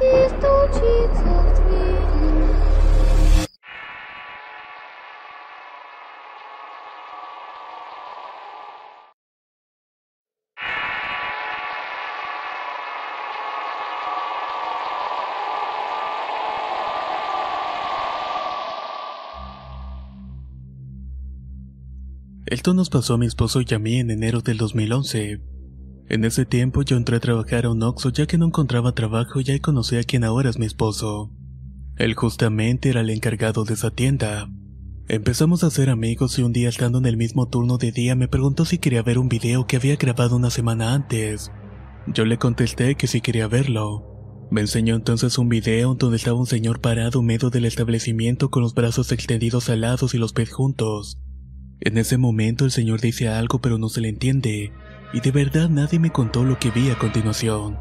[0.00, 2.12] и стучится в двери.
[22.46, 25.40] Esto nos pasó a mi esposo y a mí en enero del 2011.
[26.09, 29.41] en ese tiempo yo entré a trabajar a un Oxxo ya que no encontraba trabajo
[29.41, 31.31] y ahí conocí a quien ahora es mi esposo.
[31.97, 34.49] Él justamente era el encargado de esa tienda.
[35.09, 38.27] Empezamos a ser amigos y un día estando en el mismo turno de día me
[38.27, 41.51] preguntó si quería ver un video que había grabado una semana antes.
[42.07, 44.47] Yo le contesté que sí quería verlo.
[44.49, 48.63] Me enseñó entonces un video donde estaba un señor parado en medio del establecimiento con
[48.63, 51.19] los brazos extendidos al lado y los pies juntos.
[51.81, 54.71] En ese momento el señor dice algo pero no se le entiende,
[55.13, 57.77] y de verdad nadie me contó lo que vi a continuación.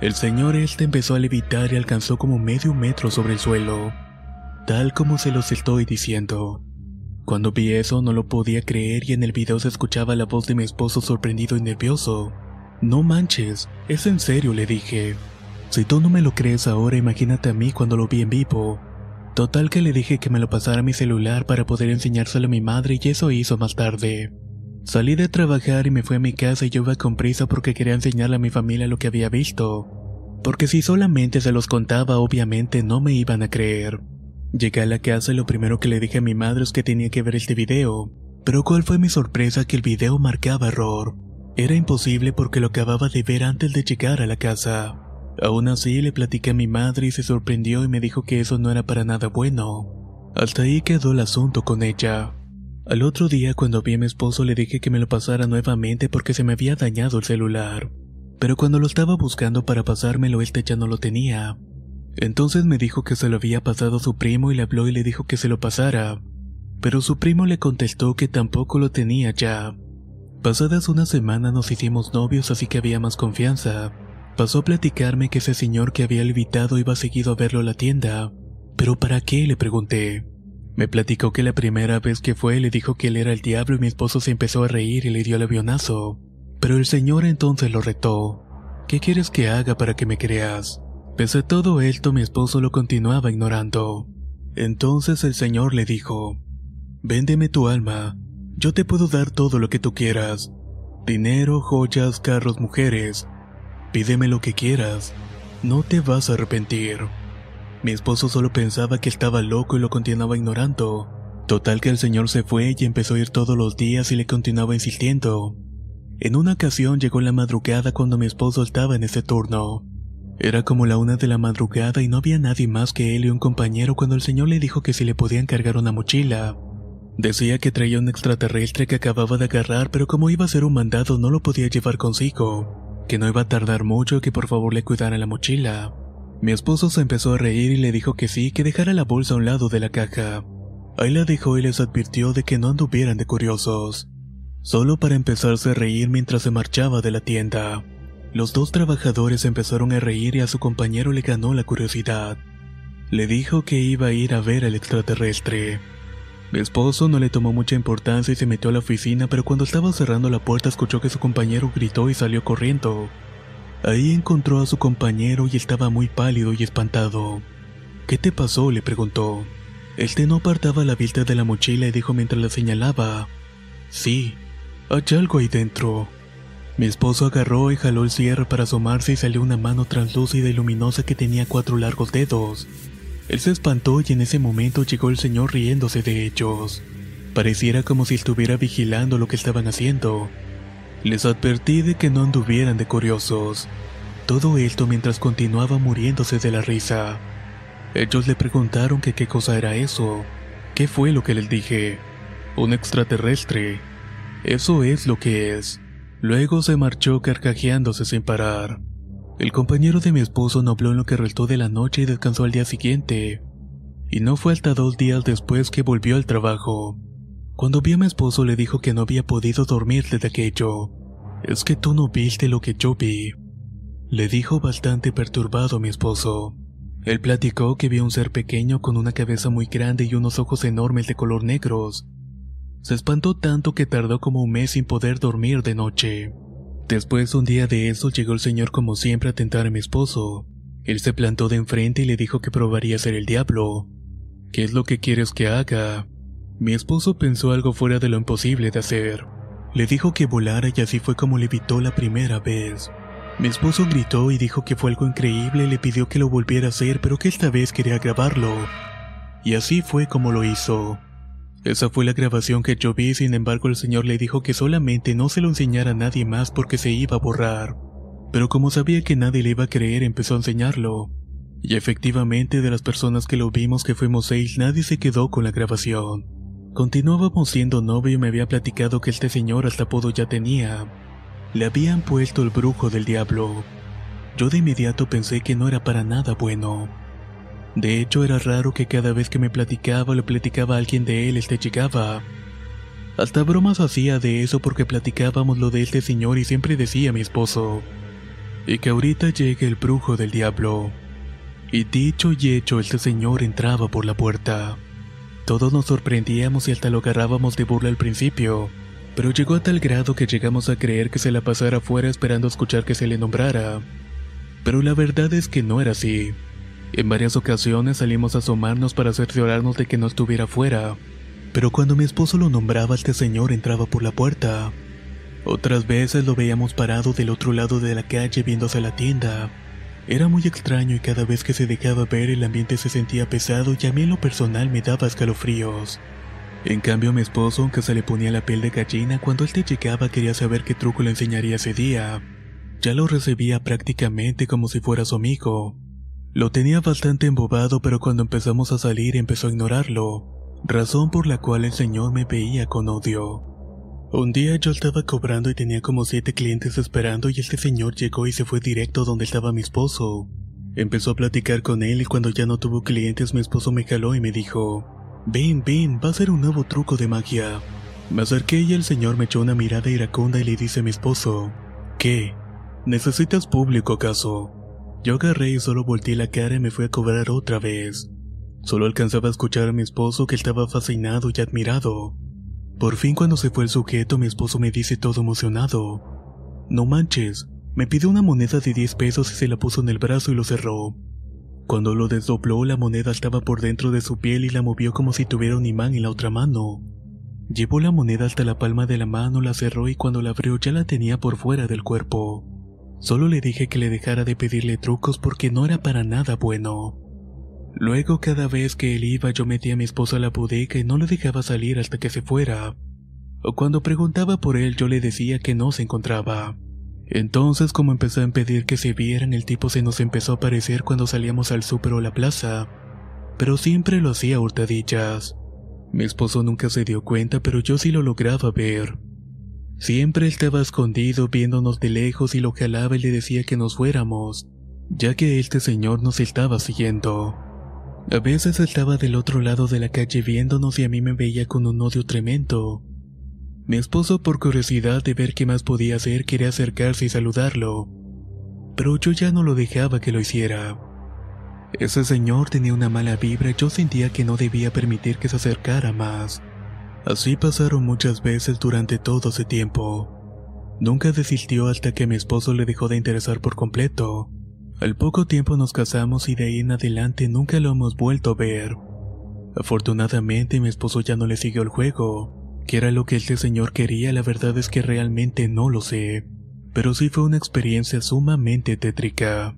[0.00, 3.92] El señor este empezó a levitar y alcanzó como medio metro sobre el suelo,
[4.66, 6.62] tal como se los estoy diciendo.
[7.24, 10.46] Cuando vi eso no lo podía creer y en el video se escuchaba la voz
[10.46, 12.32] de mi esposo sorprendido y nervioso.
[12.80, 15.16] No manches, es en serio, le dije.
[15.70, 18.80] Si tú no me lo crees ahora, imagínate a mí cuando lo vi en vivo.
[19.34, 22.50] Total que le dije que me lo pasara a mi celular para poder enseñárselo a
[22.50, 24.32] mi madre y eso hizo más tarde.
[24.88, 27.74] Salí de trabajar y me fui a mi casa y yo iba con prisa porque
[27.74, 29.86] quería enseñarle a mi familia lo que había visto.
[30.42, 34.00] Porque si solamente se los contaba obviamente no me iban a creer.
[34.50, 36.82] Llegué a la casa y lo primero que le dije a mi madre es que
[36.82, 38.10] tenía que ver este video.
[38.46, 41.16] Pero cuál fue mi sorpresa que el video marcaba error.
[41.58, 45.02] Era imposible porque lo acababa de ver antes de llegar a la casa.
[45.42, 48.56] Aún así le platiqué a mi madre y se sorprendió y me dijo que eso
[48.56, 50.32] no era para nada bueno.
[50.34, 52.37] Hasta ahí quedó el asunto con ella.
[52.88, 56.08] Al otro día cuando vi a mi esposo le dije que me lo pasara nuevamente
[56.08, 57.90] porque se me había dañado el celular.
[58.38, 61.58] Pero cuando lo estaba buscando para pasármelo este ya no lo tenía.
[62.16, 65.02] Entonces me dijo que se lo había pasado su primo y le habló y le
[65.02, 66.22] dijo que se lo pasara.
[66.80, 69.76] Pero su primo le contestó que tampoco lo tenía ya.
[70.42, 73.92] Pasadas una semana nos hicimos novios así que había más confianza.
[74.34, 77.74] Pasó a platicarme que ese señor que había invitado iba seguido a verlo a la
[77.74, 78.32] tienda.
[78.76, 79.46] ¿Pero para qué?
[79.46, 80.37] le pregunté.
[80.78, 83.74] Me platicó que la primera vez que fue le dijo que él era el diablo
[83.74, 86.20] y mi esposo se empezó a reír y le dio el avionazo.
[86.60, 88.44] Pero el señor entonces lo retó.
[88.86, 90.80] ¿Qué quieres que haga para que me creas?
[91.16, 94.06] Pese a todo esto mi esposo lo continuaba ignorando.
[94.54, 96.38] Entonces el señor le dijo,
[97.02, 98.16] Véndeme tu alma,
[98.56, 100.52] yo te puedo dar todo lo que tú quieras.
[101.04, 103.26] Dinero, joyas, carros, mujeres.
[103.92, 105.12] Pídeme lo que quieras,
[105.64, 107.00] no te vas a arrepentir.
[107.82, 111.08] Mi esposo solo pensaba que estaba loco y lo continuaba ignorando.
[111.46, 114.26] Total que el señor se fue y empezó a ir todos los días y le
[114.26, 115.56] continuaba insistiendo.
[116.18, 119.86] En una ocasión llegó la madrugada cuando mi esposo estaba en ese turno.
[120.40, 123.30] Era como la una de la madrugada y no había nadie más que él y
[123.30, 126.56] un compañero cuando el señor le dijo que si le podían cargar una mochila.
[127.16, 130.74] Decía que traía un extraterrestre que acababa de agarrar, pero como iba a ser un
[130.74, 134.48] mandado no lo podía llevar consigo, que no iba a tardar mucho y que por
[134.48, 135.94] favor le cuidara la mochila.
[136.40, 139.34] Mi esposo se empezó a reír y le dijo que sí, que dejara la bolsa
[139.34, 140.44] a un lado de la caja.
[140.96, 144.08] Ahí la dejó y les advirtió de que no anduvieran de curiosos.
[144.62, 147.84] Solo para empezarse a reír mientras se marchaba de la tienda.
[148.32, 152.38] Los dos trabajadores empezaron a reír y a su compañero le ganó la curiosidad.
[153.10, 155.80] Le dijo que iba a ir a ver al extraterrestre.
[156.52, 159.64] Mi esposo no le tomó mucha importancia y se metió a la oficina, pero cuando
[159.64, 163.08] estaba cerrando la puerta escuchó que su compañero gritó y salió corriendo.
[163.82, 167.40] Ahí encontró a su compañero y estaba muy pálido y espantado.
[168.06, 168.70] ¿Qué te pasó?
[168.70, 169.44] le preguntó.
[169.96, 173.28] Este no apartaba la vista de la mochila y dijo mientras la señalaba.
[173.90, 174.34] Sí,
[174.90, 176.08] hay algo ahí dentro.
[176.76, 180.52] Mi esposo agarró y jaló el cierre para asomarse y salió una mano translúcida y
[180.52, 182.68] luminosa que tenía cuatro largos dedos.
[183.28, 186.82] Él se espantó y en ese momento llegó el señor riéndose de ellos.
[187.34, 190.30] Pareciera como si estuviera vigilando lo que estaban haciendo.
[191.04, 193.68] Les advertí de que no anduvieran de curiosos.
[194.26, 197.18] Todo esto mientras continuaba muriéndose de la risa.
[197.94, 200.24] Ellos le preguntaron que qué cosa era eso.
[200.74, 201.98] ¿Qué fue lo que les dije?
[202.56, 203.80] Un extraterrestre.
[204.44, 205.80] Eso es lo que es.
[206.20, 208.80] Luego se marchó carcajeándose sin parar.
[209.38, 212.06] El compañero de mi esposo no habló en lo que restó de la noche y
[212.06, 213.40] descansó al día siguiente.
[214.10, 216.98] Y no fue hasta dos días después que volvió al trabajo.
[217.58, 220.92] Cuando vi a mi esposo le dijo que no había podido dormir desde aquello.
[221.42, 223.32] Es que tú no viste lo que yo vi.
[224.08, 226.54] Le dijo bastante perturbado mi esposo.
[227.02, 230.62] Él platicó que vio un ser pequeño con una cabeza muy grande y unos ojos
[230.62, 232.06] enormes de color negros.
[232.82, 236.32] Se espantó tanto que tardó como un mes sin poder dormir de noche.
[236.86, 240.46] Después un día de eso llegó el señor como siempre a tentar a mi esposo.
[240.84, 243.88] Él se plantó de enfrente y le dijo que probaría ser el diablo.
[244.52, 246.06] ¿Qué es lo que quieres que haga?
[246.60, 249.24] Mi esposo pensó algo fuera de lo imposible de hacer.
[249.74, 252.90] Le dijo que volara y así fue como le evitó la primera vez.
[253.38, 256.66] Mi esposo gritó y dijo que fue algo increíble y le pidió que lo volviera
[256.66, 258.52] a hacer, pero que esta vez quería grabarlo.
[259.44, 260.98] Y así fue como lo hizo.
[261.62, 265.14] Esa fue la grabación que yo vi, sin embargo el señor le dijo que solamente
[265.14, 267.76] no se lo enseñara a nadie más porque se iba a borrar.
[268.32, 271.12] Pero como sabía que nadie le iba a creer, empezó a enseñarlo.
[271.62, 275.44] Y efectivamente de las personas que lo vimos que fuimos seis, nadie se quedó con
[275.44, 276.37] la grabación.
[276.74, 280.86] Continuábamos siendo novio y me había platicado que este señor hasta apodo ya tenía.
[281.54, 283.64] Le habían puesto el brujo del diablo.
[284.36, 286.88] Yo de inmediato pensé que no era para nada bueno.
[287.74, 291.04] De hecho, era raro que cada vez que me platicaba o le platicaba a alguien
[291.04, 292.22] de él, este llegaba.
[293.16, 297.12] Hasta bromas hacía de eso porque platicábamos lo de este señor y siempre decía a
[297.12, 297.82] mi esposo.
[298.66, 300.92] Y que ahorita llegue el brujo del diablo.
[301.72, 304.76] Y dicho y hecho, este señor entraba por la puerta.
[305.48, 308.68] Todos nos sorprendíamos y hasta lo agarrábamos de burla al principio,
[309.16, 312.46] pero llegó a tal grado que llegamos a creer que se la pasara afuera esperando
[312.46, 313.80] escuchar que se le nombrara.
[314.62, 316.34] Pero la verdad es que no era así.
[316.92, 320.98] En varias ocasiones salimos a asomarnos para cerciorarnos de que no estuviera fuera,
[321.54, 324.70] pero cuando mi esposo lo nombraba este señor entraba por la puerta.
[325.46, 329.48] Otras veces lo veíamos parado del otro lado de la calle viéndose la tienda.
[330.10, 333.76] Era muy extraño y cada vez que se dejaba ver el ambiente se sentía pesado
[333.78, 336.00] y a mí en lo personal me daba escalofríos.
[336.64, 339.64] En cambio mi esposo, aunque se le ponía la piel de gallina, cuando él te
[339.64, 342.22] llegaba quería saber qué truco le enseñaría ese día.
[342.80, 345.76] Ya lo recibía prácticamente como si fuera su amigo.
[346.32, 351.36] Lo tenía bastante embobado, pero cuando empezamos a salir empezó a ignorarlo, razón por la
[351.36, 353.57] cual el señor me veía con odio.
[354.10, 358.26] Un día yo estaba cobrando y tenía como siete clientes esperando y este señor llegó
[358.26, 360.26] y se fue directo donde estaba mi esposo.
[360.76, 364.14] Empezó a platicar con él y cuando ya no tuvo clientes mi esposo me jaló
[364.14, 364.86] y me dijo,
[365.26, 367.60] ven, ven, va a ser un nuevo truco de magia.
[368.08, 370.88] Me acerqué y el señor me echó una mirada iracunda y le dice a mi
[370.88, 371.52] esposo,
[371.98, 372.32] ¿qué?
[372.86, 374.50] ¿Necesitas público acaso?
[375.04, 378.10] Yo agarré y solo volteé la cara y me fui a cobrar otra vez.
[378.62, 382.16] Solo alcanzaba a escuchar a mi esposo que estaba fascinado y admirado.
[382.78, 386.66] Por fin cuando se fue el sujeto mi esposo me dice todo emocionado.
[386.70, 389.98] No manches, me pidió una moneda de 10 pesos y se la puso en el
[389.98, 390.96] brazo y lo cerró.
[391.66, 395.12] Cuando lo desdobló la moneda estaba por dentro de su piel y la movió como
[395.12, 396.82] si tuviera un imán en la otra mano.
[397.48, 400.56] Llevó la moneda hasta la palma de la mano, la cerró y cuando la abrió
[400.58, 402.44] ya la tenía por fuera del cuerpo.
[403.00, 407.07] Solo le dije que le dejara de pedirle trucos porque no era para nada bueno.
[407.74, 410.84] Luego cada vez que él iba yo metía a mi esposo a la bodega y
[410.84, 412.76] no lo dejaba salir hasta que se fuera.
[413.42, 416.56] O cuando preguntaba por él yo le decía que no se encontraba.
[417.06, 420.82] Entonces como empezó a impedir que se vieran el tipo se nos empezó a aparecer
[420.82, 422.68] cuando salíamos al súper o la plaza.
[423.38, 425.36] Pero siempre lo hacía hurtadillas.
[425.92, 428.98] Mi esposo nunca se dio cuenta pero yo sí lo lograba ver.
[429.78, 434.48] Siempre estaba escondido viéndonos de lejos y lo jalaba y le decía que nos fuéramos,
[434.90, 437.47] ya que este señor nos estaba siguiendo.
[438.10, 441.44] A veces estaba del otro lado de la calle viéndonos y a mí me veía
[441.44, 442.82] con un odio tremendo.
[443.66, 447.86] Mi esposo, por curiosidad de ver qué más podía hacer, quería acercarse y saludarlo,
[448.78, 450.80] pero yo ya no lo dejaba que lo hiciera.
[451.78, 455.36] Ese señor tenía una mala vibra y yo sentía que no debía permitir que se
[455.36, 456.40] acercara más.
[457.04, 460.14] Así pasaron muchas veces durante todo ese tiempo.
[460.80, 464.30] Nunca desistió hasta que mi esposo le dejó de interesar por completo.
[464.80, 468.34] Al poco tiempo nos casamos y de ahí en adelante nunca lo hemos vuelto a
[468.34, 468.76] ver.
[469.56, 472.62] Afortunadamente mi esposo ya no le siguió el juego.
[472.68, 474.12] ¿Qué era lo que este señor quería?
[474.12, 476.28] La verdad es que realmente no lo sé.
[476.72, 479.57] Pero sí fue una experiencia sumamente tétrica.